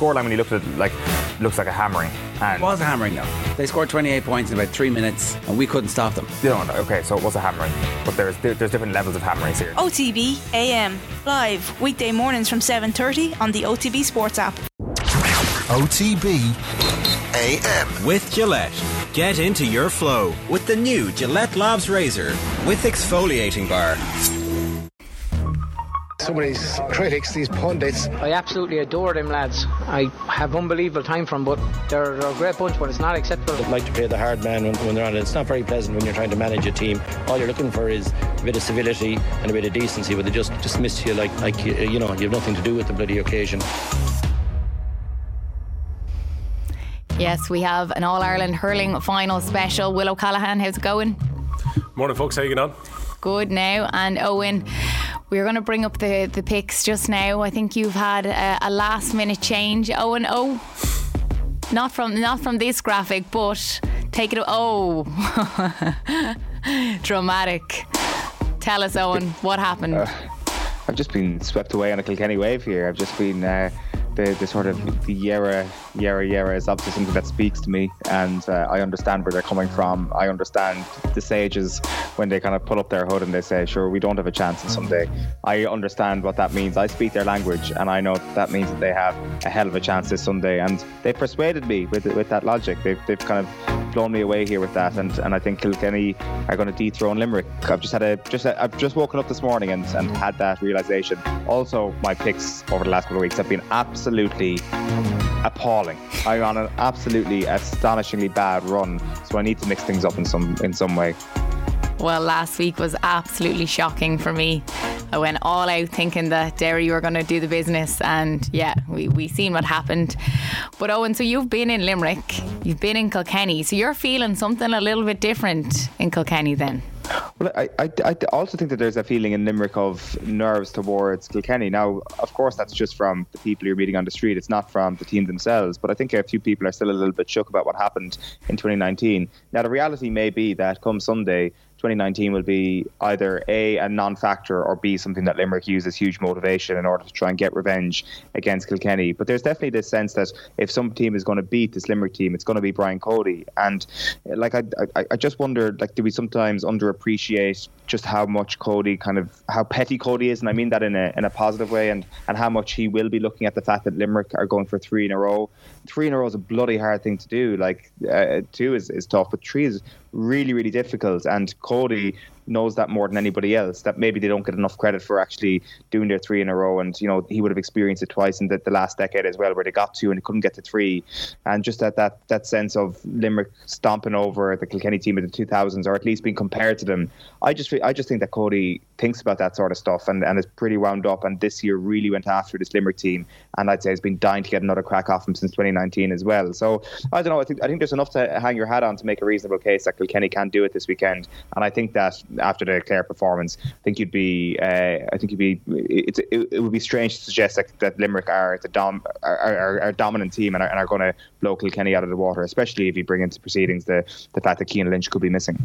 scoreline 0.00 0.22
when 0.22 0.30
you 0.32 0.38
looked 0.38 0.52
at 0.52 0.62
it, 0.62 0.78
like 0.78 0.92
looks 1.40 1.58
like 1.58 1.66
a 1.66 1.72
hammering. 1.72 2.10
And 2.40 2.62
It 2.62 2.64
was 2.64 2.80
a 2.80 2.84
hammering 2.84 3.14
though. 3.14 3.26
They 3.56 3.66
scored 3.66 3.90
28 3.90 4.24
points 4.24 4.50
in 4.50 4.58
about 4.58 4.72
three 4.72 4.90
minutes, 4.90 5.36
and 5.46 5.58
we 5.58 5.66
couldn't 5.66 5.90
stop 5.90 6.14
them. 6.14 6.26
you 6.42 6.48
know, 6.48 6.64
okay, 6.76 7.02
so 7.02 7.16
it 7.16 7.22
was 7.22 7.36
a 7.36 7.40
hammering, 7.40 7.72
but 8.04 8.16
there's 8.16 8.36
there, 8.38 8.54
there's 8.54 8.70
different 8.70 8.92
levels 8.94 9.14
of 9.16 9.22
hammerings 9.22 9.58
here. 9.58 9.74
OTB 9.76 10.38
AM 10.54 10.98
live 11.26 11.80
weekday 11.80 12.12
mornings 12.12 12.48
from 12.48 12.60
7:30 12.60 13.40
on 13.40 13.52
the 13.52 13.62
OTB 13.64 14.02
Sports 14.04 14.38
app. 14.38 14.58
OTB 15.68 16.26
AM. 17.34 18.04
With 18.04 18.32
Gillette. 18.32 18.72
Get 19.12 19.38
into 19.38 19.64
your 19.64 19.90
flow 19.90 20.32
with 20.48 20.66
the 20.66 20.76
new 20.76 21.12
Gillette 21.12 21.56
Labs 21.56 21.88
Razor 21.88 22.30
with 22.66 22.82
exfoliating 22.84 23.68
bar. 23.68 23.96
Some 26.30 26.38
of 26.38 26.44
these 26.44 26.80
critics, 26.90 27.34
these 27.34 27.48
pundits, 27.48 28.06
I 28.06 28.30
absolutely 28.30 28.78
adore 28.78 29.14
them 29.14 29.26
lads. 29.26 29.66
I 29.88 30.04
have 30.28 30.54
unbelievable 30.54 31.02
time 31.02 31.26
from, 31.26 31.44
them, 31.44 31.56
but 31.56 31.88
they're, 31.88 32.18
they're 32.18 32.30
a 32.30 32.34
great 32.34 32.56
bunch, 32.56 32.78
but 32.78 32.88
it's 32.88 33.00
not 33.00 33.16
acceptable. 33.16 33.68
like 33.68 33.84
to 33.86 33.90
play 33.90 34.06
the 34.06 34.16
hard 34.16 34.44
man 34.44 34.62
when, 34.62 34.76
when 34.86 34.94
they're 34.94 35.04
on 35.04 35.16
it. 35.16 35.18
It's 35.18 35.34
not 35.34 35.46
very 35.46 35.64
pleasant 35.64 35.96
when 35.96 36.04
you're 36.04 36.14
trying 36.14 36.30
to 36.30 36.36
manage 36.36 36.64
a 36.66 36.70
team. 36.70 37.02
All 37.26 37.36
you're 37.36 37.48
looking 37.48 37.72
for 37.72 37.88
is 37.88 38.12
a 38.12 38.42
bit 38.44 38.54
of 38.54 38.62
civility 38.62 39.18
and 39.42 39.50
a 39.50 39.52
bit 39.52 39.64
of 39.64 39.72
decency, 39.72 40.14
but 40.14 40.24
they 40.24 40.30
just 40.30 40.52
dismiss 40.62 41.04
you 41.04 41.14
like, 41.14 41.36
like 41.40 41.66
you, 41.66 41.74
you 41.74 41.98
know, 41.98 42.12
you 42.12 42.28
have 42.28 42.30
nothing 42.30 42.54
to 42.54 42.62
do 42.62 42.76
with 42.76 42.86
the 42.86 42.92
bloody 42.92 43.18
occasion. 43.18 43.60
Yes, 47.18 47.50
we 47.50 47.60
have 47.62 47.90
an 47.96 48.04
All 48.04 48.22
Ireland 48.22 48.54
hurling 48.54 49.00
final 49.00 49.40
special. 49.40 49.92
Will 49.92 50.08
O'Callaghan, 50.08 50.60
how's 50.60 50.76
it 50.76 50.82
going? 50.84 51.16
Morning, 51.96 52.16
folks. 52.16 52.36
How 52.36 52.42
you 52.42 52.50
getting 52.50 52.62
on? 52.62 52.74
Good 53.20 53.50
now. 53.50 53.90
And 53.92 54.16
Eoin, 54.16 54.66
we're 55.30 55.44
going 55.44 55.54
to 55.54 55.60
bring 55.60 55.84
up 55.84 55.98
the, 55.98 56.28
the 56.32 56.42
picks 56.42 56.84
just 56.84 57.08
now. 57.08 57.40
I 57.40 57.50
think 57.50 57.76
you've 57.76 57.94
had 57.94 58.26
a, 58.26 58.58
a 58.62 58.70
last 58.70 59.14
minute 59.14 59.40
change. 59.40 59.88
Eoin, 59.88 60.26
oh, 60.28 60.60
not 61.72 61.92
from 61.92 62.20
not 62.20 62.40
from 62.40 62.58
this 62.58 62.80
graphic, 62.80 63.30
but 63.30 63.80
take 64.10 64.32
it. 64.32 64.42
Oh, 64.46 65.04
dramatic. 67.02 67.62
Tell 68.58 68.82
us, 68.82 68.96
Eoin, 68.96 69.30
what 69.42 69.58
happened? 69.58 69.96
I've 69.96 70.96
just 70.96 71.12
been 71.12 71.40
swept 71.40 71.72
away 71.72 71.92
on 71.92 72.00
a 72.00 72.02
Kilkenny 72.02 72.36
wave 72.36 72.64
here. 72.64 72.88
I've 72.88 72.96
just 72.96 73.16
been 73.16 73.44
uh, 73.44 73.70
the, 74.14 74.36
the 74.38 74.46
sort 74.46 74.66
of 74.66 74.76
the 75.06 75.14
Yera, 75.14 75.66
Yera, 75.94 76.28
Yera 76.28 76.56
is 76.56 76.68
obviously 76.68 76.92
something 76.92 77.14
that 77.14 77.26
speaks 77.26 77.60
to 77.60 77.70
me, 77.70 77.90
and 78.08 78.46
uh, 78.48 78.68
I 78.70 78.80
understand 78.80 79.24
where 79.24 79.32
they're 79.32 79.42
coming 79.42 79.68
from. 79.68 80.12
I 80.14 80.28
understand 80.28 80.84
the 81.14 81.20
sages 81.20 81.80
when 82.16 82.28
they 82.28 82.40
kind 82.40 82.54
of 82.54 82.64
pull 82.64 82.78
up 82.78 82.90
their 82.90 83.06
hood 83.06 83.22
and 83.22 83.32
they 83.32 83.40
say, 83.40 83.66
"Sure, 83.66 83.88
we 83.88 84.00
don't 84.00 84.16
have 84.16 84.26
a 84.26 84.32
chance 84.32 84.64
on 84.64 84.70
Sunday." 84.70 85.08
I 85.44 85.66
understand 85.66 86.22
what 86.22 86.36
that 86.36 86.52
means. 86.52 86.76
I 86.76 86.86
speak 86.86 87.12
their 87.12 87.24
language, 87.24 87.72
and 87.72 87.88
I 87.90 88.00
know 88.00 88.14
that, 88.14 88.34
that 88.34 88.50
means 88.50 88.70
that 88.70 88.80
they 88.80 88.92
have 88.92 89.16
a 89.44 89.50
hell 89.50 89.66
of 89.66 89.74
a 89.74 89.80
chance 89.80 90.10
this 90.10 90.22
Sunday, 90.22 90.60
and 90.60 90.84
they 91.02 91.12
persuaded 91.12 91.66
me 91.66 91.86
with 91.86 92.04
with 92.06 92.28
that 92.28 92.44
logic. 92.44 92.78
They've, 92.82 93.00
they've 93.06 93.18
kind 93.18 93.46
of 93.46 93.69
blown 93.92 94.12
me 94.12 94.20
away 94.20 94.46
here 94.46 94.60
with 94.60 94.72
that, 94.74 94.96
and, 94.96 95.16
and 95.18 95.34
I 95.34 95.38
think 95.38 95.60
Kilkenny 95.60 96.16
are 96.48 96.56
going 96.56 96.72
to 96.72 96.72
dethrone 96.72 97.18
Limerick. 97.18 97.46
I've 97.68 97.80
just 97.80 97.92
had 97.92 98.02
a 98.02 98.16
just 98.16 98.46
I've 98.46 98.76
just 98.78 98.96
woken 98.96 99.20
up 99.20 99.28
this 99.28 99.42
morning 99.42 99.70
and, 99.70 99.84
and 99.94 100.10
had 100.16 100.38
that 100.38 100.60
realization. 100.62 101.18
Also, 101.46 101.94
my 102.02 102.14
picks 102.14 102.64
over 102.70 102.84
the 102.84 102.90
last 102.90 103.04
couple 103.04 103.18
of 103.18 103.22
weeks 103.22 103.36
have 103.36 103.48
been 103.48 103.62
absolutely 103.70 104.58
appalling. 105.44 105.98
I'm 106.26 106.42
on 106.42 106.56
an 106.56 106.68
absolutely 106.78 107.44
astonishingly 107.44 108.28
bad 108.28 108.62
run, 108.64 109.00
so 109.24 109.38
I 109.38 109.42
need 109.42 109.58
to 109.58 109.68
mix 109.68 109.82
things 109.82 110.04
up 110.04 110.18
in 110.18 110.24
some 110.24 110.56
in 110.62 110.72
some 110.72 110.96
way. 110.96 111.14
Well, 111.98 112.22
last 112.22 112.58
week 112.58 112.78
was 112.78 112.96
absolutely 113.02 113.66
shocking 113.66 114.16
for 114.16 114.32
me. 114.32 114.62
I 115.12 115.18
went 115.18 115.38
all 115.42 115.68
out 115.68 115.88
thinking 115.88 116.28
that 116.28 116.56
Derry 116.56 116.90
were 116.90 117.00
going 117.00 117.14
to 117.14 117.22
do 117.22 117.40
the 117.40 117.48
business, 117.48 118.00
and 118.00 118.48
yeah, 118.52 118.74
we 118.88 119.08
we 119.08 119.28
seen 119.28 119.52
what 119.52 119.64
happened. 119.64 120.16
But 120.78 120.90
Eoin, 120.90 121.16
so 121.16 121.24
you've 121.24 121.50
been 121.50 121.70
in 121.70 121.84
Limerick, 121.84 122.40
you've 122.64 122.80
been 122.80 122.96
in 122.96 123.10
Kilkenny, 123.10 123.62
so 123.62 123.76
you're 123.76 123.94
feeling 123.94 124.34
something 124.34 124.72
a 124.72 124.80
little 124.80 125.04
bit 125.04 125.20
different 125.20 125.88
in 125.98 126.10
Kilkenny 126.10 126.54
then. 126.54 126.82
Well, 127.38 127.50
I, 127.56 127.68
I, 127.78 127.90
I 128.04 128.16
also 128.32 128.56
think 128.56 128.70
that 128.70 128.76
there's 128.76 128.96
a 128.96 129.02
feeling 129.02 129.32
in 129.32 129.44
Limerick 129.44 129.76
of 129.76 130.20
nerves 130.26 130.70
towards 130.70 131.26
Kilkenny. 131.26 131.70
Now, 131.70 132.02
of 132.18 132.32
course, 132.34 132.54
that's 132.54 132.72
just 132.72 132.96
from 132.96 133.26
the 133.32 133.38
people 133.38 133.66
you're 133.66 133.76
meeting 133.76 133.96
on 133.96 134.04
the 134.04 134.10
street. 134.10 134.36
It's 134.36 134.48
not 134.48 134.70
from 134.70 134.96
the 134.96 135.04
team 135.04 135.24
themselves. 135.24 135.78
But 135.78 135.90
I 135.90 135.94
think 135.94 136.12
a 136.12 136.22
few 136.22 136.38
people 136.38 136.68
are 136.68 136.72
still 136.72 136.90
a 136.90 136.92
little 136.92 137.12
bit 137.12 137.28
shook 137.28 137.48
about 137.48 137.66
what 137.66 137.76
happened 137.76 138.18
in 138.48 138.56
2019. 138.56 139.28
Now, 139.52 139.62
the 139.62 139.70
reality 139.70 140.10
may 140.10 140.30
be 140.30 140.54
that 140.54 140.82
come 140.82 141.00
Sunday, 141.00 141.52
2019 141.80 142.32
will 142.32 142.42
be 142.42 142.84
either 143.00 143.42
A, 143.48 143.78
a 143.78 143.88
non 143.88 144.14
factor, 144.14 144.62
or 144.62 144.76
B, 144.76 144.98
something 144.98 145.24
that 145.24 145.36
Limerick 145.36 145.66
uses 145.66 145.96
huge 145.96 146.20
motivation 146.20 146.76
in 146.76 146.84
order 146.84 147.04
to 147.04 147.12
try 147.12 147.30
and 147.30 147.38
get 147.38 147.54
revenge 147.56 148.04
against 148.34 148.68
Kilkenny. 148.68 149.12
But 149.12 149.26
there's 149.26 149.40
definitely 149.40 149.70
this 149.70 149.88
sense 149.88 150.12
that 150.12 150.30
if 150.58 150.70
some 150.70 150.92
team 150.92 151.14
is 151.14 151.24
going 151.24 151.36
to 151.36 151.42
beat 151.42 151.72
this 151.72 151.88
Limerick 151.88 152.12
team, 152.12 152.34
it's 152.34 152.44
going 152.44 152.56
to 152.56 152.60
be 152.60 152.70
Brian 152.70 153.00
Cody. 153.00 153.46
And 153.56 153.86
like, 154.26 154.54
I, 154.54 154.62
I, 154.94 155.06
I 155.12 155.16
just 155.16 155.38
wonder, 155.38 155.74
like, 155.80 155.94
do 155.94 156.02
we 156.02 156.10
sometimes 156.10 156.64
underappreciate 156.64 157.68
just 157.86 158.04
how 158.04 158.26
much 158.26 158.58
Cody 158.58 158.98
kind 158.98 159.16
of, 159.16 159.42
how 159.48 159.64
petty 159.64 159.96
Cody 159.96 160.28
is? 160.28 160.40
And 160.40 160.50
I 160.50 160.52
mean 160.52 160.68
that 160.68 160.82
in 160.82 160.94
a, 160.94 161.14
in 161.16 161.24
a 161.24 161.30
positive 161.30 161.70
way, 161.70 161.88
and, 161.88 162.04
and 162.28 162.36
how 162.36 162.50
much 162.50 162.72
he 162.72 162.88
will 162.88 163.08
be 163.08 163.20
looking 163.20 163.46
at 163.46 163.54
the 163.54 163.62
fact 163.62 163.84
that 163.84 163.96
Limerick 163.96 164.32
are 164.34 164.46
going 164.46 164.66
for 164.66 164.78
three 164.78 165.06
in 165.06 165.12
a 165.12 165.18
row. 165.18 165.48
Three 165.86 166.08
in 166.08 166.12
a 166.12 166.18
row 166.18 166.26
is 166.26 166.34
a 166.34 166.38
bloody 166.38 166.76
hard 166.76 167.02
thing 167.02 167.16
to 167.16 167.28
do. 167.28 167.56
Like, 167.56 167.90
uh, 168.12 168.42
two 168.52 168.74
is, 168.74 168.90
is 168.90 169.06
tough, 169.06 169.30
but 169.30 169.42
three 169.42 169.64
is 169.64 169.80
really, 170.12 170.52
really 170.52 170.70
difficult. 170.70 171.26
And 171.26 171.58
Cody 171.60 172.16
knows 172.50 172.74
that 172.74 172.90
more 172.90 173.08
than 173.08 173.16
anybody 173.16 173.56
else. 173.56 173.82
That 173.82 173.98
maybe 173.98 174.20
they 174.20 174.28
don't 174.28 174.44
get 174.44 174.54
enough 174.54 174.76
credit 174.76 175.02
for 175.02 175.20
actually 175.20 175.62
doing 175.90 176.08
their 176.08 176.18
three 176.18 176.40
in 176.40 176.48
a 176.48 176.54
row. 176.54 176.80
And 176.80 177.00
you 177.00 177.08
know 177.08 177.26
he 177.28 177.40
would 177.40 177.50
have 177.50 177.58
experienced 177.58 178.02
it 178.02 178.08
twice 178.08 178.40
in 178.40 178.48
the, 178.48 178.60
the 178.64 178.70
last 178.70 178.98
decade 178.98 179.26
as 179.26 179.38
well, 179.38 179.54
where 179.54 179.64
they 179.64 179.70
got 179.70 179.94
two 179.94 180.10
and 180.10 180.18
they 180.18 180.22
couldn't 180.22 180.40
get 180.40 180.54
to 180.54 180.62
three. 180.62 181.02
And 181.46 181.64
just 181.64 181.80
that 181.80 181.96
that 181.96 182.18
that 182.28 182.46
sense 182.46 182.76
of 182.76 182.98
Limerick 183.04 183.50
stomping 183.66 184.14
over 184.14 184.56
the 184.56 184.66
Kilkenny 184.66 184.98
team 184.98 185.16
of 185.18 185.24
the 185.24 185.30
2000s, 185.30 185.86
or 185.86 185.94
at 185.94 186.04
least 186.04 186.22
being 186.22 186.36
compared 186.36 186.78
to 186.78 186.84
them. 186.84 187.10
I 187.42 187.54
just 187.54 187.72
I 187.82 187.92
just 187.92 188.08
think 188.08 188.20
that 188.20 188.30
Cody 188.32 188.80
thinks 188.98 189.20
about 189.20 189.38
that 189.38 189.56
sort 189.56 189.72
of 189.72 189.78
stuff 189.78 190.08
and, 190.08 190.22
and 190.22 190.38
is 190.38 190.46
pretty 190.46 190.76
wound 190.76 191.06
up. 191.06 191.24
And 191.24 191.40
this 191.40 191.64
year 191.64 191.76
really 191.76 192.10
went 192.10 192.26
after 192.26 192.58
this 192.58 192.72
Limerick 192.74 192.96
team, 192.96 193.26
and 193.56 193.70
I'd 193.70 193.82
say 193.82 193.90
has 193.90 194.00
been 194.00 194.18
dying 194.18 194.42
to 194.42 194.50
get 194.50 194.62
another 194.62 194.82
crack 194.82 195.08
off 195.08 195.26
him 195.26 195.34
since 195.34 195.52
2019 195.52 196.12
as 196.12 196.24
well. 196.24 196.52
So 196.52 196.82
I 197.12 197.22
don't 197.22 197.32
know. 197.32 197.40
I 197.40 197.44
think 197.44 197.62
I 197.62 197.66
think 197.66 197.80
there's 197.80 197.92
enough 197.92 198.10
to 198.10 198.40
hang 198.40 198.56
your 198.56 198.66
hat 198.66 198.82
on 198.82 198.96
to 198.96 199.06
make 199.06 199.22
a 199.22 199.24
reasonable 199.24 199.58
case 199.58 199.84
that 199.84 199.96
Kilkenny 199.96 200.28
can't 200.28 200.52
do 200.52 200.64
it 200.64 200.72
this 200.72 200.86
weekend. 200.88 201.28
And 201.56 201.64
I 201.64 201.70
think 201.70 201.92
that 201.94 202.22
after 202.40 202.64
the 202.64 202.80
Clare 202.80 203.02
performance, 203.02 203.56
I 203.64 203.82
think 203.84 203.98
you'd 203.98 204.10
be 204.10 204.58
uh, 204.60 204.98
I 205.12 205.18
think 205.18 205.30
you'd 205.30 205.38
be 205.38 205.60
it's 205.66 206.18
it, 206.18 206.48
it, 206.50 206.60
would 206.60 206.72
be 206.72 206.80
strange 206.80 207.18
to 207.18 207.24
suggest 207.24 207.56
that, 207.56 207.78
that 207.80 207.98
Limerick 207.98 208.28
are 208.28 208.58
the 208.62 208.68
dom 208.68 209.02
are, 209.22 209.38
are, 209.38 209.80
are 209.80 209.92
dominant 209.92 210.32
team 210.32 210.54
and 210.54 210.62
are, 210.62 210.70
are 210.70 210.86
going 210.86 211.00
to 211.00 211.14
blow 211.40 211.56
Kilkenny 211.56 211.94
out 211.94 212.04
of 212.04 212.10
the 212.10 212.16
water, 212.16 212.42
especially 212.42 212.88
if 212.88 212.96
you 212.96 213.04
bring 213.04 213.22
into 213.22 213.40
proceedings 213.40 213.84
the 213.84 214.04
the 214.34 214.40
fact 214.40 214.58
that 214.58 214.70
Cian 214.70 214.90
Lynch 214.90 215.10
could 215.10 215.22
be 215.22 215.30
missing. 215.30 215.58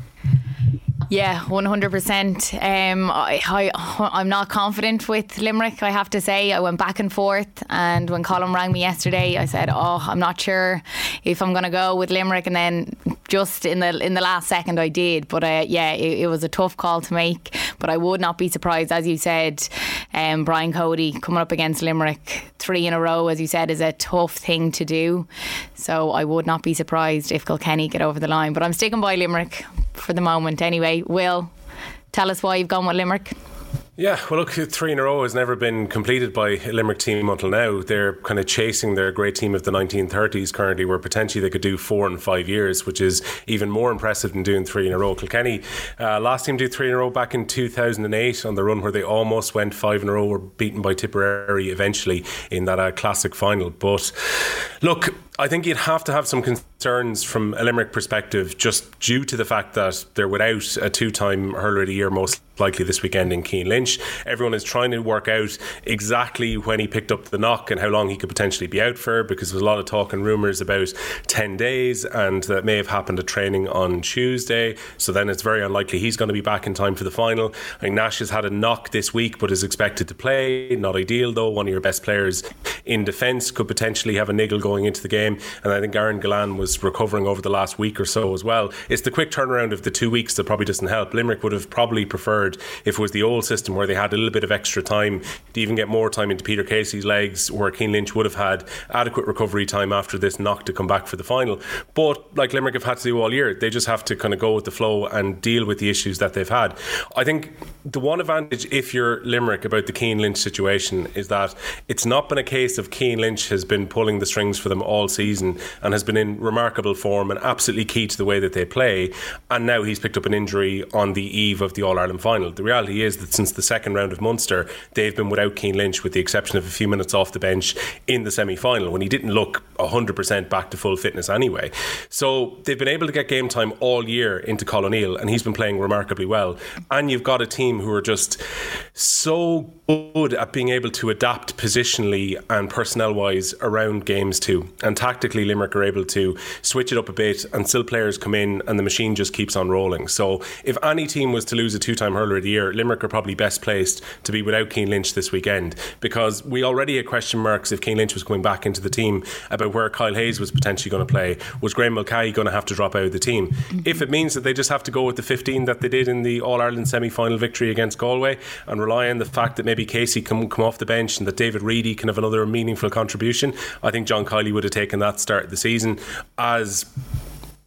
Yeah, 1.10 1.44
one 1.50 1.66
hundred 1.66 1.92
percent. 1.92 2.54
Um, 2.54 3.12
I, 3.12 3.42
I, 3.46 3.72
I'm 4.12 4.30
not 4.30 4.50
confident 4.50 5.08
with 5.08 5.38
Limerick. 5.38 5.84
I 5.84 5.92
have 5.92 6.10
to 6.12 6.22
say, 6.22 6.52
I 6.52 6.60
went 6.60 6.80
back 6.80 7.00
and 7.00 7.12
forth, 7.12 7.64
and 7.70 8.10
when 8.10 8.24
Colin 8.24 8.54
rang 8.54 8.72
me 8.72 8.80
yesterday, 8.80 9.38
I 9.38 9.46
said, 9.46 9.70
"Oh, 9.72 10.04
I'm 10.08 10.20
not 10.20 10.40
sure 10.40 10.82
if 11.24 11.42
I'm 11.42 11.54
going 11.54 11.64
to 11.64 11.70
go 11.70 11.96
with 11.96 12.10
Limerick." 12.10 12.48
And 12.48 12.56
then 12.56 12.96
just 13.28 13.66
in 13.66 13.80
the 13.80 13.98
in 14.00 14.14
the 14.14 14.22
last 14.22 14.48
second, 14.48 14.80
I 14.80 14.90
did. 14.90 15.28
But 15.28 15.44
uh, 15.44 15.66
yeah, 15.68 15.94
it, 15.94 16.20
it 16.20 16.28
was 16.28 16.44
a 16.44 16.50
tough 16.50 16.78
call 16.78 17.02
to 17.02 17.14
make. 17.14 17.56
But 17.80 17.90
I 17.90 17.98
would 17.98 18.22
not 18.22 18.38
be 18.38 18.48
surprised, 18.50 18.92
as 18.92 19.08
you 19.08 19.18
said, 19.18 19.68
um, 20.14 20.46
Brian 20.46 20.74
Cody 20.74 21.12
coming 21.12 21.42
up 21.42 21.52
against 21.52 21.82
Limerick 21.82 22.46
three 22.60 22.88
in 22.88 22.94
a 22.94 23.00
row, 23.00 23.28
as 23.28 23.40
you 23.40 23.48
said, 23.48 23.70
is 23.70 23.82
a 23.82 23.92
tough 23.94 24.38
thing 24.38 24.72
to 24.74 24.86
do. 24.86 25.28
So 25.76 26.12
I 26.12 26.24
would 26.24 26.46
not 26.46 26.64
be 26.64 26.74
surprised 26.74 27.32
if 27.32 27.46
Kilkenny 27.46 27.88
get 27.88 28.02
over 28.02 28.20
the 28.20 28.28
line. 28.28 28.54
But 28.54 28.64
I'm 28.64 28.74
sticking 28.74 29.02
by 29.02 29.16
Limerick 29.16 29.66
for 29.94 30.14
the 30.14 30.22
moment 30.22 30.62
anyway. 30.62 31.04
Will, 31.06 31.50
tell 32.12 32.32
us 32.32 32.42
why 32.42 32.56
you've 32.58 32.68
gone 32.68 32.86
with 32.86 32.96
Limerick. 32.96 33.34
Yeah, 33.98 34.20
well, 34.30 34.42
look, 34.42 34.50
three 34.50 34.92
in 34.92 35.00
a 35.00 35.04
row 35.04 35.24
has 35.24 35.34
never 35.34 35.56
been 35.56 35.88
completed 35.88 36.34
by 36.34 36.58
a 36.58 36.72
Limerick 36.74 37.00
team 37.00 37.30
until 37.30 37.50
now. 37.50 37.82
They're 37.82 38.16
kind 38.16 38.42
of 38.42 38.46
chasing 38.46 38.96
their 38.96 39.10
great 39.14 39.36
team 39.36 39.56
of 39.56 39.64
the 39.64 39.72
1930s 39.72 40.52
currently, 40.52 40.84
where 40.84 41.00
potentially 41.00 41.42
they 41.42 41.50
could 41.50 41.62
do 41.62 41.78
four 41.78 42.06
in 42.06 42.18
five 42.18 42.50
years, 42.50 42.86
which 42.86 43.00
is 43.00 43.22
even 43.48 43.70
more 43.70 43.92
impressive 43.92 44.34
than 44.34 44.44
doing 44.44 44.66
three 44.66 44.86
in 44.86 44.92
a 44.92 44.98
row. 44.98 45.16
Kilkenny, 45.16 45.62
uh, 45.98 46.20
last 46.20 46.46
team 46.46 46.58
do 46.58 46.68
three 46.68 46.90
in 46.90 46.94
a 46.94 46.98
row 46.98 47.10
back 47.10 47.34
in 47.34 47.48
2008 47.48 48.46
on 48.46 48.56
the 48.56 48.66
run 48.66 48.82
where 48.82 48.92
they 48.92 49.02
almost 49.02 49.56
went 49.56 49.74
five 49.74 50.02
in 50.02 50.10
a 50.10 50.12
row, 50.12 50.26
were 50.26 50.40
beaten 50.40 50.82
by 50.82 50.94
Tipperary 50.94 51.70
eventually 51.70 52.26
in 52.52 52.66
that 52.66 52.82
uh, 52.82 52.92
classic 52.92 53.34
final. 53.34 53.70
But 53.70 54.12
look, 54.82 55.16
I 55.38 55.50
think 55.50 55.66
you'd 55.66 55.76
have 55.76 56.06
to 56.06 56.14
have 56.14 56.28
some 56.28 56.42
concerns 56.42 57.22
from 57.22 57.56
a 57.56 57.64
Limerick 57.64 57.92
perspective, 57.92 58.58
just 58.58 58.98
due 59.00 59.26
to 59.26 59.36
the 59.36 59.44
fact 59.44 59.74
that 59.74 60.06
they're 60.14 60.30
without 60.30 60.78
a 60.78 60.90
two-time 60.90 61.54
hurler 61.54 61.82
of 61.82 61.88
the 61.88 61.94
year, 61.94 62.10
most 62.10 62.42
likely 62.58 62.86
this 62.86 63.02
weekend 63.02 63.34
in 63.34 63.44
Cian 63.44 63.68
Lynch. 63.68 64.00
Everyone 64.26 64.54
is 64.54 64.64
trying 64.64 64.92
to 64.92 65.00
work 65.00 65.28
out 65.28 65.58
exactly 65.84 66.56
when 66.56 66.80
he 66.80 66.88
picked 66.88 67.12
up 67.12 67.26
the 67.26 67.38
knock 67.38 67.70
and 67.70 67.82
how 67.82 67.88
long 67.88 68.10
he 68.10 68.16
could 68.16 68.30
potentially 68.30 68.68
be 68.68 68.82
out 68.82 68.98
for 68.98 69.24
because 69.24 69.52
there's 69.52 69.62
a 69.62 69.66
lot 69.66 69.78
of 69.78 69.86
talk 69.86 70.14
and 70.14 70.24
rumours 70.24 70.62
about 70.62 70.94
10 71.28 71.58
days 71.58 72.06
and 72.06 72.44
that 72.44 72.64
may 72.64 72.78
have 72.78 72.88
happened 72.88 73.20
at 73.20 73.28
training 73.28 73.68
on 73.68 74.00
Tuesday. 74.02 74.78
So 74.98 75.12
then 75.12 75.28
it's 75.28 75.42
very 75.42 75.64
unlikely 75.64 76.00
he's 76.00 76.16
going 76.16 76.30
to 76.30 76.34
be 76.34 76.40
back 76.40 76.66
in 76.66 76.74
time 76.74 76.96
for 76.96 77.04
the 77.04 77.12
final. 77.12 77.54
I 77.76 77.80
think 77.80 77.96
Nash 77.96 78.20
has 78.20 78.30
had 78.30 78.46
a 78.46 78.50
knock 78.50 78.92
this 78.92 79.14
week 79.14 79.38
but 79.38 79.52
is 79.52 79.64
expected 79.64 80.08
to 80.08 80.16
play. 80.16 80.76
Not 80.76 80.96
ideal 80.96 81.34
though. 81.34 81.50
One 81.50 81.68
of 81.68 81.72
your 81.72 81.82
best 81.82 82.04
players 82.04 82.44
in 82.86 83.04
defence 83.04 83.52
could 83.52 83.68
potentially 83.68 84.16
have 84.16 84.30
a 84.30 84.34
niggle 84.34 84.60
going 84.60 84.86
into 84.86 85.02
the 85.02 85.10
game. 85.10 85.25
And 85.26 85.74
I 85.74 85.80
think 85.80 85.96
Aaron 85.96 86.20
Gillane 86.20 86.58
was 86.58 86.82
recovering 86.84 87.28
over 87.28 87.42
the 87.42 87.50
last 87.50 87.80
week 87.80 88.00
or 88.00 88.06
so 88.06 88.34
as 88.34 88.44
well. 88.44 88.72
It's 88.90 89.02
the 89.02 89.12
quick 89.12 89.32
turnaround 89.32 89.72
of 89.72 89.84
the 89.84 89.92
two 89.92 90.10
weeks 90.10 90.36
that 90.36 90.46
probably 90.46 90.66
doesn't 90.66 90.88
help. 90.88 91.14
Limerick 91.14 91.44
would 91.44 91.52
have 91.52 91.70
probably 91.70 92.06
preferred 92.06 92.58
if 92.86 92.96
it 92.96 93.00
was 93.00 93.12
the 93.12 93.24
old 93.24 93.46
system 93.46 93.76
where 93.76 93.88
they 93.88 93.96
had 93.96 94.14
a 94.14 94.18
little 94.18 94.32
bit 94.32 94.44
of 94.44 94.52
extra 94.52 94.82
time 94.82 95.22
to 95.54 95.60
even 95.60 95.76
get 95.76 95.88
more 95.88 96.10
time 96.10 96.32
into 96.32 96.44
Peter 96.44 96.64
Casey's 96.64 97.06
legs, 97.06 97.52
where 97.52 97.72
Cian 97.72 97.92
Lynch 97.92 98.16
would 98.16 98.26
have 98.26 98.36
had 98.36 98.64
adequate 98.92 99.26
recovery 99.28 99.66
time 99.66 99.92
after 99.92 100.18
this 100.18 100.40
knock 100.40 100.66
to 100.66 100.74
come 100.74 100.88
back 100.88 101.08
for 101.08 101.18
the 101.18 101.24
final. 101.24 101.60
But 101.94 102.36
like 102.36 102.54
Limerick 102.54 102.74
have 102.74 102.84
had 102.84 102.98
to 102.98 103.04
do 103.04 103.22
all 103.22 103.34
year, 103.34 103.54
they 103.54 103.70
just 103.70 103.88
have 103.88 104.06
to 104.06 104.16
kind 104.16 104.34
of 104.34 104.40
go 104.40 104.54
with 104.54 104.66
the 104.66 104.72
flow 104.72 105.06
and 105.06 105.42
deal 105.42 105.66
with 105.66 105.80
the 105.80 105.90
issues 105.90 106.20
that 106.20 106.34
they've 106.34 106.48
had. 106.48 106.78
I 107.16 107.24
think 107.24 107.54
the 107.84 108.00
one 108.00 108.20
advantage, 108.20 108.66
if 108.72 108.94
you're 108.94 109.24
Limerick, 109.26 109.66
about 109.66 109.88
the 109.88 109.94
Cian 109.94 110.20
Lynch 110.20 110.38
situation 110.38 111.08
is 111.16 111.28
that 111.30 111.56
it's 111.88 112.06
not 112.06 112.30
been 112.30 112.38
a 112.38 112.44
case 112.44 112.78
of 112.78 112.90
Cian 112.94 113.20
Lynch 113.20 113.50
has 113.50 113.66
been 113.66 113.88
pulling 113.88 114.20
the 114.20 114.26
strings 114.26 114.58
for 114.58 114.70
them 114.70 114.82
all 114.82 115.08
season 115.16 115.60
and 115.82 115.94
has 115.94 116.04
been 116.04 116.18
in 116.18 116.40
remarkable 116.40 116.94
form 116.94 117.32
and 117.32 117.40
absolutely 117.42 117.86
key 117.86 118.08
to 118.08 118.18
the 118.18 118.26
way 118.26 118.40
that 118.40 118.54
they 118.54 118.66
play. 118.66 119.12
And 119.50 119.66
now 119.66 119.84
he's 119.84 120.00
picked 120.00 120.18
up 120.18 120.26
an 120.26 120.34
injury 120.34 120.84
on 120.94 121.14
the 121.14 121.26
eve 121.26 121.62
of 121.62 121.74
the 121.74 121.84
All 121.84 122.00
Ireland 122.00 122.22
final. 122.22 122.52
The 122.52 122.64
reality 122.64 123.02
is 123.02 123.18
that 123.18 123.34
since 123.34 123.52
the 123.52 123.62
second 123.62 123.94
round 123.94 124.12
of 124.12 124.22
Munster, 124.22 124.70
they've 124.94 125.16
been 125.16 125.30
without 125.30 125.58
Cian 125.60 125.76
Lynch, 125.76 126.04
with 126.04 126.14
the 126.14 126.20
exception 126.20 126.58
of 126.58 126.66
a 126.66 126.70
few 126.70 126.88
minutes 126.88 127.14
off 127.14 127.32
the 127.32 127.40
bench 127.40 127.76
in 128.08 128.24
the 128.24 128.32
semi 128.32 128.56
final 128.56 128.92
when 128.92 129.02
he 129.02 129.10
didn't 129.10 129.32
look 129.32 129.64
100% 129.78 130.50
back 130.50 130.72
to 130.72 130.78
full 130.78 130.96
fitness 130.96 131.30
anyway. 131.30 131.72
So 132.10 132.58
they've 132.64 132.80
been 132.80 132.88
able 132.88 133.08
to 133.08 133.14
get 133.14 133.28
game 133.28 133.50
time 133.50 133.74
all 133.80 134.08
year 134.08 134.40
into 134.40 134.66
Colin 134.66 134.86
O'Neill, 134.86 135.18
and 135.18 135.30
he's 135.30 135.44
been 135.44 135.54
playing 135.54 135.80
remarkably 135.80 136.26
well. 136.26 136.58
And 136.92 137.10
you've 137.10 137.24
got 137.24 137.42
a 137.42 137.48
team 137.48 137.80
who 137.80 137.92
are 137.92 138.02
just 138.02 138.42
so 138.94 139.74
good 139.88 140.34
at 140.34 140.54
being 140.54 140.70
able 140.70 140.90
to 140.92 141.10
adapt 141.10 141.58
positionally 141.58 142.42
and 142.50 142.70
personnel 142.70 143.14
wise 143.14 143.54
around 143.62 144.06
games 144.06 144.40
too. 144.40 144.70
And 144.84 144.96
tactically, 145.06 145.46
Limerick 145.46 145.76
are 145.76 145.84
able 145.84 146.04
to 146.04 146.36
switch 146.64 146.92
it 146.92 146.98
up 146.98 147.10
a 147.10 147.14
bit, 147.14 147.46
and 147.54 147.70
still 147.70 147.84
players 147.84 148.18
come 148.18 148.34
in, 148.34 148.64
and 148.68 148.80
the 148.80 148.84
machine 148.84 149.14
just 149.14 149.34
keeps 149.34 149.56
on 149.56 149.70
rolling. 149.70 150.08
So 150.08 150.42
if 150.64 150.78
any 150.82 151.06
team 151.06 151.32
was 151.32 151.46
to 151.46 151.56
lose 151.56 151.76
a 151.76 151.80
two 151.80 151.94
time 151.94 152.16
hurler 152.16 152.38
of 152.38 152.44
the 152.44 152.50
year, 152.50 152.74
Limerick 152.74 153.04
are 153.04 153.08
probably 153.08 153.36
best 153.36 153.62
placed 153.62 154.02
to 154.24 154.32
be 154.32 154.42
without 154.42 154.74
Cian 154.74 154.90
Lynch 154.90 155.14
this 155.14 155.32
weekend 155.32 155.76
because 156.00 156.44
we 156.44 156.64
already 156.64 156.98
had 156.98 157.06
question 157.06 157.40
marks 157.40 157.72
if 157.72 157.82
Cian 157.84 157.98
Lynch 157.98 158.16
was 158.16 158.24
coming 158.24 158.42
back 158.42 158.66
into 158.66 158.82
the 158.82 158.90
team 158.90 159.24
about 159.52 159.76
where 159.76 159.90
Kyle 159.92 160.16
Hayes 160.16 160.40
was 160.40 160.50
potentially 160.50 160.90
going 160.90 161.06
to 161.06 161.12
play. 161.12 161.38
Was 161.62 161.76
Graeme 161.76 161.94
Mulcahy 161.94 162.32
going 162.32 162.48
to 162.48 162.52
have 162.52 162.66
to 162.66 162.74
drop 162.74 162.96
out 162.96 163.04
of 163.04 163.12
the 163.12 163.20
team? 163.20 163.50
Mm-hmm. 163.50 163.80
If 163.86 164.02
it 164.02 164.10
means 164.10 164.34
that 164.34 164.42
they 164.42 164.54
just 164.54 164.72
have 164.72 164.82
to 164.84 164.92
go 164.92 165.04
with 165.04 165.18
the 165.18 165.24
15 165.24 165.66
that 165.66 165.82
they 165.82 165.90
did 165.90 166.08
in 166.08 166.24
the 166.24 166.42
All 166.42 166.62
Ireland 166.62 166.88
semi 166.88 167.10
final 167.10 167.38
victory 167.38 167.70
against 167.70 168.00
Galway 168.00 168.40
and 168.66 168.82
rely 168.82 169.10
on 169.12 169.20
the 169.20 169.26
fact 169.26 169.58
that 169.58 169.66
maybe 169.66 169.86
Casey 169.86 170.24
can 170.24 170.50
come 170.50 170.66
off 170.66 170.80
the 170.80 170.86
bench 170.86 171.20
and 171.20 171.28
that 171.28 171.38
David 171.38 171.62
Reidy 171.62 171.94
can 171.94 172.08
have 172.08 172.18
another 172.18 172.44
meaningful 172.48 172.90
contribution, 172.90 173.54
I 173.84 173.92
think 173.92 174.08
John 174.08 174.26
Kiely 174.26 174.52
would 174.52 174.64
have 174.64 174.72
taken 174.72 174.95
that 175.00 175.20
start 175.20 175.50
the 175.50 175.58
season 175.58 176.00
as 176.38 176.86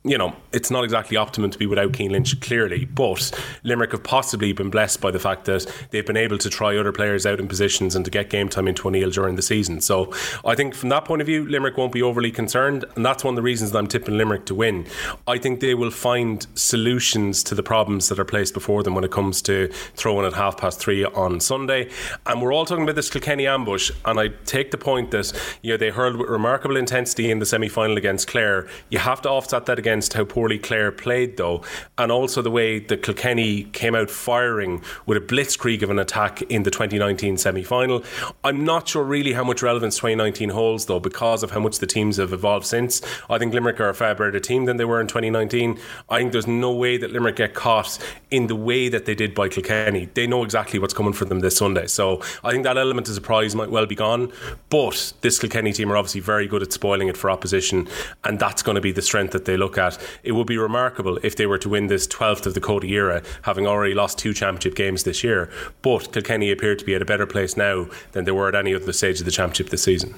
you 0.08 0.16
know, 0.16 0.34
it's 0.52 0.70
not 0.70 0.84
exactly 0.84 1.18
optimum 1.18 1.50
to 1.50 1.58
be 1.58 1.66
without 1.66 1.94
Cian 1.94 2.10
Lynch, 2.10 2.40
clearly, 2.40 2.86
but 2.86 3.30
Limerick 3.62 3.92
have 3.92 4.02
possibly 4.02 4.54
been 4.54 4.70
blessed 4.70 5.02
by 5.02 5.10
the 5.10 5.18
fact 5.18 5.44
that 5.44 5.70
they've 5.90 6.06
been 6.06 6.16
able 6.16 6.38
to 6.38 6.48
try 6.48 6.76
other 6.78 6.92
players 6.92 7.26
out 7.26 7.38
in 7.38 7.46
positions 7.46 7.94
and 7.94 8.06
to 8.06 8.10
get 8.10 8.30
game 8.30 8.48
time 8.48 8.66
into 8.66 8.88
O'Neill 8.88 9.10
during 9.10 9.36
the 9.36 9.42
season. 9.42 9.82
So 9.82 10.10
I 10.46 10.54
think 10.54 10.74
from 10.74 10.88
that 10.88 11.04
point 11.04 11.20
of 11.20 11.26
view, 11.26 11.46
Limerick 11.46 11.76
won't 11.76 11.92
be 11.92 12.02
overly 12.02 12.30
concerned, 12.30 12.86
and 12.96 13.04
that's 13.04 13.22
one 13.22 13.32
of 13.32 13.36
the 13.36 13.42
reasons 13.42 13.72
that 13.72 13.78
I'm 13.78 13.86
tipping 13.86 14.16
Limerick 14.16 14.46
to 14.46 14.54
win. 14.54 14.86
I 15.26 15.36
think 15.36 15.60
they 15.60 15.74
will 15.74 15.90
find 15.90 16.46
solutions 16.54 17.42
to 17.44 17.54
the 17.54 17.62
problems 17.62 18.08
that 18.08 18.18
are 18.18 18.24
placed 18.24 18.54
before 18.54 18.82
them 18.82 18.94
when 18.94 19.04
it 19.04 19.10
comes 19.10 19.42
to 19.42 19.68
throwing 19.94 20.24
at 20.24 20.32
half 20.32 20.56
past 20.56 20.80
three 20.80 21.04
on 21.04 21.38
Sunday. 21.40 21.90
And 22.24 22.40
we're 22.40 22.54
all 22.54 22.64
talking 22.64 22.84
about 22.84 22.96
this 22.96 23.10
Kilkenny 23.10 23.46
ambush, 23.46 23.90
and 24.06 24.18
I 24.18 24.28
take 24.46 24.70
the 24.70 24.78
point 24.78 25.10
that 25.10 25.32
you 25.62 25.72
know 25.72 25.76
they 25.76 25.90
hurled 25.90 26.16
with 26.16 26.30
remarkable 26.30 26.78
intensity 26.78 27.30
in 27.30 27.40
the 27.40 27.46
semi 27.46 27.68
final 27.68 27.98
against 27.98 28.26
Clare. 28.26 28.66
You 28.88 29.00
have 29.00 29.20
to 29.22 29.28
offset 29.28 29.66
that 29.66 29.78
again 29.78 29.97
against 29.98 30.12
how 30.12 30.24
poorly 30.24 30.60
Clare 30.60 30.92
played, 30.92 31.36
though, 31.38 31.60
and 31.96 32.12
also 32.12 32.40
the 32.40 32.52
way 32.52 32.78
that 32.78 33.02
Kilkenny 33.02 33.64
came 33.64 33.96
out 33.96 34.08
firing 34.08 34.80
with 35.06 35.18
a 35.18 35.20
blitzkrieg 35.20 35.82
of 35.82 35.90
an 35.90 35.98
attack 35.98 36.40
in 36.42 36.62
the 36.62 36.70
2019 36.70 37.36
semi 37.36 37.64
final. 37.64 38.04
I'm 38.44 38.64
not 38.64 38.86
sure 38.86 39.02
really 39.02 39.32
how 39.32 39.42
much 39.42 39.60
relevance 39.60 39.96
2019 39.96 40.50
holds, 40.50 40.86
though, 40.86 41.00
because 41.00 41.42
of 41.42 41.50
how 41.50 41.58
much 41.58 41.80
the 41.80 41.86
teams 41.86 42.18
have 42.18 42.32
evolved 42.32 42.64
since. 42.64 43.02
I 43.28 43.38
think 43.38 43.52
Limerick 43.52 43.80
are 43.80 43.88
a 43.88 43.94
far 43.94 44.14
better 44.14 44.38
team 44.38 44.66
than 44.66 44.76
they 44.76 44.84
were 44.84 45.00
in 45.00 45.08
2019. 45.08 45.80
I 46.08 46.18
think 46.18 46.30
there's 46.30 46.46
no 46.46 46.72
way 46.72 46.96
that 46.96 47.10
Limerick 47.10 47.34
get 47.34 47.54
caught 47.54 47.98
in 48.30 48.46
the 48.46 48.54
way 48.54 48.88
that 48.88 49.04
they 49.04 49.16
did 49.16 49.34
by 49.34 49.48
Kilkenny. 49.48 50.08
They 50.14 50.28
know 50.28 50.44
exactly 50.44 50.78
what's 50.78 50.94
coming 50.94 51.12
for 51.12 51.24
them 51.24 51.40
this 51.40 51.56
Sunday. 51.56 51.88
So 51.88 52.22
I 52.44 52.52
think 52.52 52.62
that 52.62 52.78
element 52.78 53.08
of 53.08 53.14
surprise 53.16 53.56
might 53.56 53.70
well 53.70 53.86
be 53.86 53.96
gone. 53.96 54.32
But 54.70 55.12
this 55.22 55.40
Kilkenny 55.40 55.72
team 55.72 55.90
are 55.90 55.96
obviously 55.96 56.20
very 56.20 56.46
good 56.46 56.62
at 56.62 56.72
spoiling 56.72 57.08
it 57.08 57.16
for 57.16 57.32
opposition, 57.32 57.88
and 58.22 58.38
that's 58.38 58.62
going 58.62 58.76
to 58.76 58.80
be 58.80 58.92
the 58.92 59.02
strength 59.02 59.32
that 59.32 59.44
they 59.48 59.56
look 59.56 59.76
at. 59.78 59.87
It 60.22 60.32
would 60.32 60.46
be 60.46 60.58
remarkable 60.58 61.18
if 61.22 61.36
they 61.36 61.46
were 61.46 61.58
to 61.58 61.68
win 61.68 61.86
this 61.86 62.06
12th 62.06 62.46
of 62.46 62.54
the 62.54 62.60
Cody 62.60 62.92
era, 62.92 63.22
having 63.42 63.66
already 63.66 63.94
lost 63.94 64.18
two 64.18 64.34
championship 64.34 64.74
games 64.74 65.04
this 65.04 65.22
year. 65.22 65.50
But 65.82 66.12
Kilkenny 66.12 66.50
appear 66.50 66.74
to 66.74 66.84
be 66.84 66.94
at 66.94 67.02
a 67.02 67.06
better 67.06 67.26
place 67.26 67.56
now 67.56 67.86
than 68.12 68.24
they 68.24 68.32
were 68.32 68.48
at 68.48 68.54
any 68.54 68.74
other 68.74 68.92
stage 68.92 69.20
of 69.20 69.24
the 69.24 69.30
championship 69.30 69.70
this 69.70 69.82
season. 69.82 70.14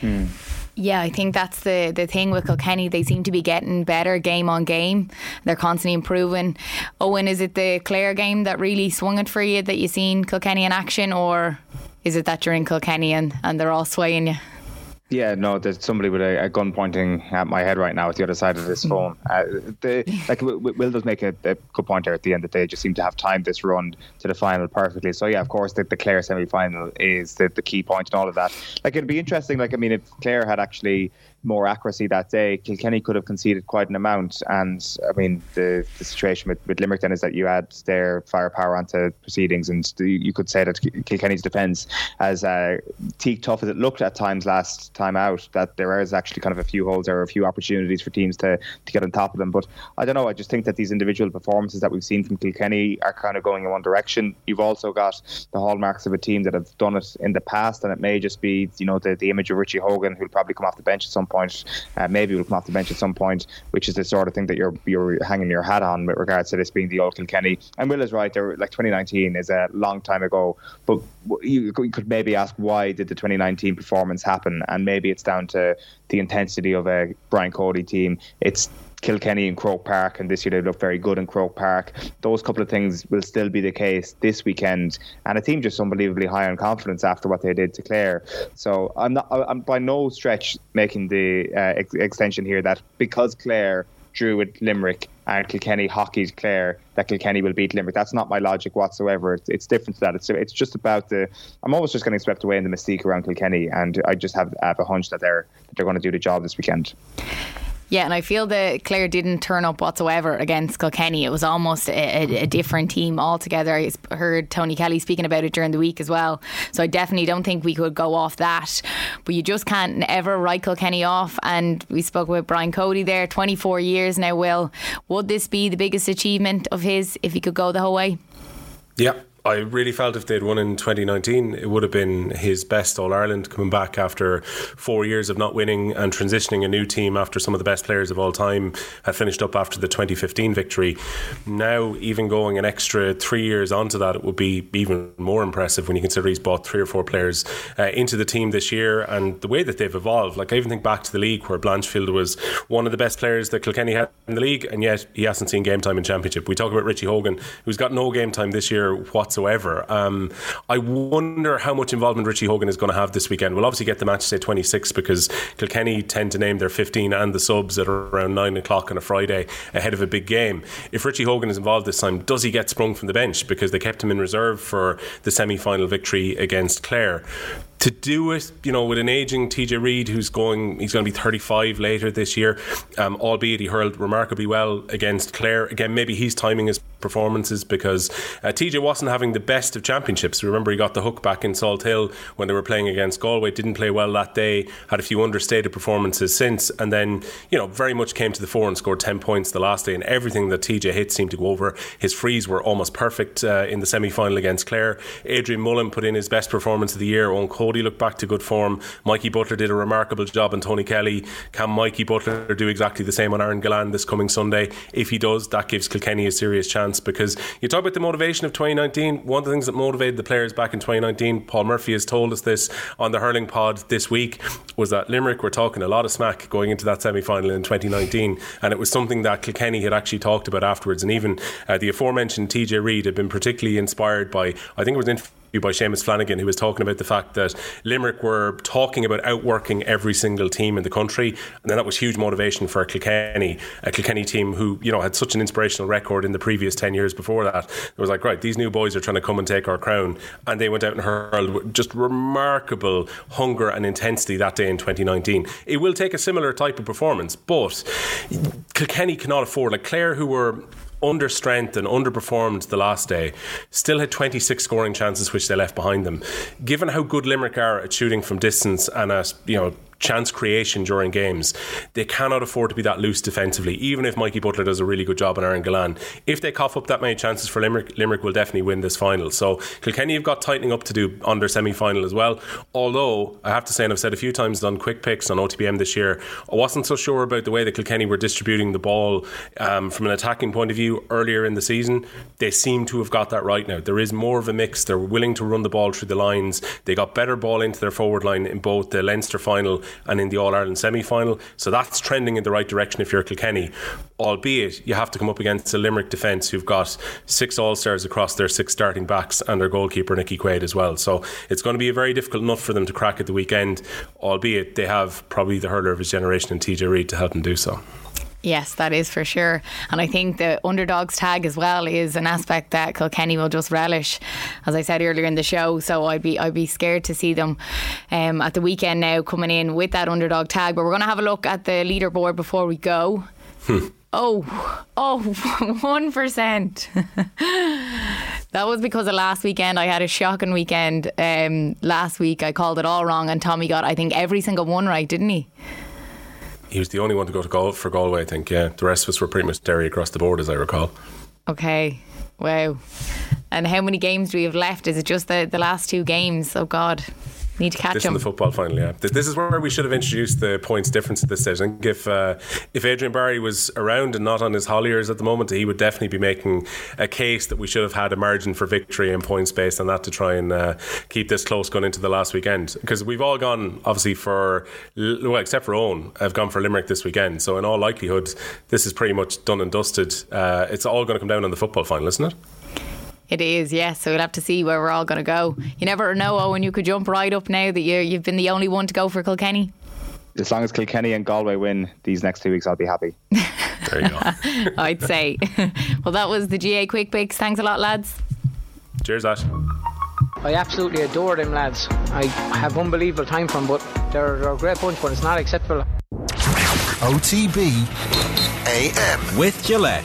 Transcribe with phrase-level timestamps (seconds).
[0.00, 0.26] Hmm.
[0.76, 2.88] Yeah, I think that's the the thing with Kilkenny.
[2.88, 5.10] They seem to be getting better game on game.
[5.44, 6.56] They're constantly improving.
[7.00, 10.24] Eoin, is it the Clare game that really swung it for you that you've seen
[10.24, 11.58] Kilkenny in action, or
[12.04, 14.36] is it that you're in Kilkenny and, and they're all swaying you?
[15.10, 18.14] Yeah, no, there's somebody with a, a, gun pointing at my head right now at
[18.14, 18.90] the other side of this hmm.
[18.90, 19.18] phone.
[19.28, 19.42] Uh,
[19.80, 22.64] the, like Will does make a, a, good point there at the end that they
[22.66, 25.12] just seem to have timed this run to the final perfectly.
[25.12, 28.28] So yeah, of course, the, the Clare semi-final is the, the key point and all
[28.28, 28.52] of that.
[28.84, 29.58] Like it'd be interesting.
[29.58, 31.10] Like I mean, if Clare had actually
[31.42, 34.42] more accuracy that day, Kilkenny could have conceded quite an amount.
[34.48, 38.22] And I mean, the, the situation with, with Limerick then is that you add their
[38.22, 41.86] firepower onto proceedings, and you could say that Kilkenny's defence,
[42.18, 42.78] as uh,
[43.18, 46.52] teak tough as it looked at times last time out, that there is actually kind
[46.52, 49.34] of a few holes or a few opportunities for teams to, to get on top
[49.34, 49.50] of them.
[49.50, 52.36] But I don't know, I just think that these individual performances that we've seen from
[52.36, 54.34] Kilkenny are kind of going in one direction.
[54.46, 55.20] You've also got
[55.52, 58.18] the hallmarks of a team that have done it in the past, and it may
[58.20, 60.82] just be, you know, the, the image of Richie Hogan, who'll probably come off the
[60.82, 61.64] bench at some point.
[61.96, 64.34] Uh, maybe will come off the bench at some point, which is the sort of
[64.34, 67.14] thing that you're you're hanging your hat on with regards to this being the old
[67.14, 67.58] Kilkenny.
[67.78, 68.32] And Will is right.
[68.32, 70.56] There, like 2019 is a long time ago,
[70.86, 71.00] but
[71.42, 75.46] you, you could maybe ask why did the 2019 performance happen, and maybe it's down
[75.48, 75.76] to
[76.08, 78.18] the intensity of a Brian Cody team.
[78.40, 78.68] It's
[79.00, 81.92] Kilkenny and Croke Park, and this year they look very good in Croke Park.
[82.20, 85.80] Those couple of things will still be the case this weekend, and a team just
[85.80, 88.22] unbelievably high on confidence after what they did to Clare.
[88.54, 93.34] So I'm not, I'm by no stretch making the uh, ex- extension here that because
[93.34, 97.94] Clare drew with Limerick and Kilkenny hockeyed Clare that Kilkenny will beat Limerick.
[97.94, 99.34] That's not my logic whatsoever.
[99.34, 100.14] It's, it's different to that.
[100.14, 101.28] It's it's just about the.
[101.62, 104.54] I'm always just getting swept away in the mystique around Kilkenny, and I just have,
[104.62, 106.94] have a hunch that they're that they're going to do the job this weekend.
[107.90, 111.24] Yeah, and I feel that Clare didn't turn up whatsoever against Kilkenny.
[111.24, 113.74] It was almost a, a, a, different team altogether.
[113.74, 116.40] I heard Tony Kelly speaking about it during the week as well.
[116.70, 118.80] So I definitely don't think we could go off that.
[119.24, 121.36] But you just can't ever write Kilkenny off.
[121.42, 124.70] And we spoke with Brian Cody there, 24 years now, Will.
[125.08, 128.18] Would this be the biggest achievement of his if he could go the whole way?
[128.96, 132.98] Yeah, I really felt if they'd won in 2019, it would have been his best
[132.98, 137.16] All Ireland coming back after four years of not winning and transitioning a new team
[137.16, 140.52] after some of the best players of all time had finished up after the 2015
[140.52, 140.96] victory.
[141.46, 145.88] Now, even going an extra three years onto that, it would be even more impressive
[145.88, 147.46] when you consider he's brought three or four players
[147.78, 150.36] uh, into the team this year and the way that they've evolved.
[150.36, 153.18] Like, I even think back to the league where Blanchfield was one of the best
[153.18, 156.04] players that Kilkenny had in the league, and yet he hasn't seen game time in
[156.04, 156.46] Championship.
[156.46, 158.94] We talk about Richie Hogan, who's got no game time this year.
[158.94, 159.90] What whatsoever.
[159.90, 160.32] Um,
[160.68, 163.54] I wonder how much involvement Richie Hogan is going to have this weekend.
[163.54, 167.32] We'll obviously get the match say 26 because Kilkenny tend to name their 15 and
[167.32, 170.64] the subs at around 9 o'clock on a Friday ahead of a big game.
[170.90, 173.70] If Richie Hogan is involved this time, does he get sprung from the bench because
[173.70, 177.22] they kept him in reserve for the semi final victory against Clare?
[177.80, 181.10] to do it, you know, with an aging TJ Reid who's going, he's going to
[181.10, 182.58] be 35 later this year,
[182.98, 185.64] um, albeit he hurled remarkably well against Clare.
[185.64, 188.10] Again, maybe he's timing his performances because
[188.42, 190.42] uh, TJ wasn't having the best of championships.
[190.42, 193.74] Remember, he got the hook back in Salthill when they were playing against Galway, didn't
[193.74, 197.94] play well that day, had a few understated performances since, and then, you know, very
[197.94, 200.60] much came to the fore and scored 10 points the last day, and everything that
[200.60, 201.76] TJ hit seemed to go over.
[201.98, 204.98] His frees were almost perfect uh, in the semi final against Clare.
[205.24, 207.28] Adrian Mullen put in his best performance of the year.
[207.28, 208.80] Eoin Cody looked back to good form.
[209.04, 211.24] Mikey Butler did a remarkable job, and Tony Kelly.
[211.52, 214.70] Can Mikey Butler do exactly the same on Aaron Gillane this coming Sunday?
[214.92, 218.46] If he does, that gives Kilkenny a serious chance because you talk about the motivation
[218.46, 219.26] of 2019.
[219.26, 222.32] One of the things that motivated the players back in 2019, Paul Murphy has told
[222.32, 222.68] us this
[222.98, 224.40] on the hurling pod this week,
[224.76, 227.62] was that Limerick were talking a lot of smack going into that semi final in
[227.62, 231.02] 2019, and it was something that Kilkenny had actually talked about afterwards.
[231.02, 234.96] And even uh, the aforementioned TJ Reid had been particularly inspired by, I think it
[234.96, 235.20] was in
[235.58, 239.82] by Seamus Flanagan, who was talking about the fact that Limerick were talking about outworking
[239.82, 243.90] every single team in the country, and then that was huge motivation for Kilkenny, a
[243.90, 247.12] Kilkenny team who you know had such an inspirational record in the previous ten years
[247.12, 247.64] before that.
[247.64, 250.16] It was like, right, these new boys are trying to come and take our crown,
[250.46, 255.46] and they went out and hurled just remarkable hunger and intensity that day in 2019.
[255.66, 257.82] It will take a similar type of performance, but
[258.74, 260.62] Kilkenny cannot afford like Clare, who were
[261.02, 263.32] under strength and underperformed the last day,
[263.70, 266.22] still had 26 scoring chances which they left behind them.
[266.64, 270.82] Given how good Limerick are at shooting from distance and at, you know, chance creation
[270.82, 271.54] during games.
[271.94, 275.04] They cannot afford to be that loose defensively, even if Mikey Butler does a really
[275.04, 275.98] good job on Aaron Gillane.
[276.26, 279.30] If they cough up that many chances for Limerick, Limerick will definitely win this final.
[279.30, 282.40] So Kilkenny have got tightening up to do on their semi final as well.
[282.74, 285.36] Although, I have to say, and I've said a few times on quick picks on
[285.36, 288.72] OTB AM this year, I wasn't so sure about the way that Kilkenny were distributing
[288.72, 289.26] the ball
[289.58, 292.06] um, from an attacking point of view earlier in the season.
[292.38, 293.80] They seem to have got that right now.
[293.80, 294.84] There is more of a mix.
[294.84, 296.62] They're willing to run the ball through the lines.
[296.86, 300.28] They got better ball into their forward line in both the Leinster final and in
[300.28, 301.40] the All Ireland semi final.
[301.56, 303.70] So that's trending in the right direction if you're Kilkenny.
[304.18, 308.04] Albeit, you have to come up against a Limerick defence who've got six All Stars
[308.04, 310.96] across their six starting backs and their goalkeeper, Nickie Quaid, as well.
[310.96, 313.32] So it's going to be a very difficult nut for them to crack at the
[313.32, 313.82] weekend,
[314.18, 317.42] albeit they have probably the hurler of his generation in TJ Reid to help them
[317.42, 317.80] do so.
[318.42, 319.60] Yes, that is for sure.
[319.90, 323.70] And I think the underdogs tag as well is an aspect that Kilkenny will just
[323.70, 324.18] relish,
[324.64, 325.78] as I said earlier in the show.
[325.80, 327.58] So I'd be I'd be scared to see them
[328.10, 330.74] um, at the weekend now coming in with that underdog tag.
[330.74, 333.24] But we're going to have a look at the leaderboard before we go.
[333.62, 333.88] Hmm.
[334.12, 334.44] Oh,
[334.96, 336.88] oh, 1%.
[338.50, 339.78] that was because of last weekend.
[339.78, 342.42] I had a shocking weekend um, last week.
[342.42, 345.28] I called it all wrong, and Tommy got, I think, every single one right, didn't
[345.28, 345.46] he?
[346.70, 348.22] He was the only one to go to goal for Galway.
[348.22, 348.50] I think.
[348.50, 350.90] Yeah, the rest of us were pretty much Derry across the board, as I recall.
[351.48, 351.98] Okay.
[352.38, 352.78] Wow.
[353.50, 354.86] And how many games do we have left?
[354.86, 356.56] Is it just the, the last two games?
[356.56, 357.04] Oh God.
[357.60, 358.10] Need to catch this him.
[358.10, 358.92] in the football final, yeah.
[358.92, 361.60] This is where we should have introduced the points difference at this stage.
[361.60, 362.36] I think if uh,
[362.72, 365.76] if Adrian Barry was around and not on his Holliers at the moment, he would
[365.76, 369.20] definitely be making a case that we should have had a margin for victory in
[369.20, 370.74] points based on that to try and uh,
[371.10, 372.76] keep this close going into the last weekend.
[372.80, 377.04] Because we've all gone, obviously, for well, except for Eoin, have gone for Limerick this
[377.04, 377.42] weekend.
[377.42, 378.34] So in all likelihood,
[378.68, 380.14] this is pretty much done and dusted.
[380.32, 382.34] Uh, it's all going to come down on the football final, isn't it?
[383.30, 384.00] It is, yes.
[384.00, 385.56] So we'll have to see where we're all going to go.
[385.78, 386.64] You never know, Eoin.
[386.64, 389.08] You could jump right up now that you you've been the only one to go
[389.08, 389.72] for Kilkenny.
[390.38, 393.14] As long as Kilkenny and Galway win these next two weeks, I'll be happy.
[393.30, 394.18] there you go.
[394.78, 395.38] I'd say.
[396.04, 397.36] well, that was the GA Quick Picks.
[397.36, 398.16] Thanks a lot, lads.
[399.04, 399.44] Cheers, Ash.
[400.36, 401.86] I absolutely adore them lads.
[402.12, 403.80] I have unbelievable time from, but
[404.12, 405.84] they're, they're a great bunch, but it's not acceptable.
[407.00, 407.86] OTB
[408.66, 409.38] AM.
[409.38, 410.04] With Gillette.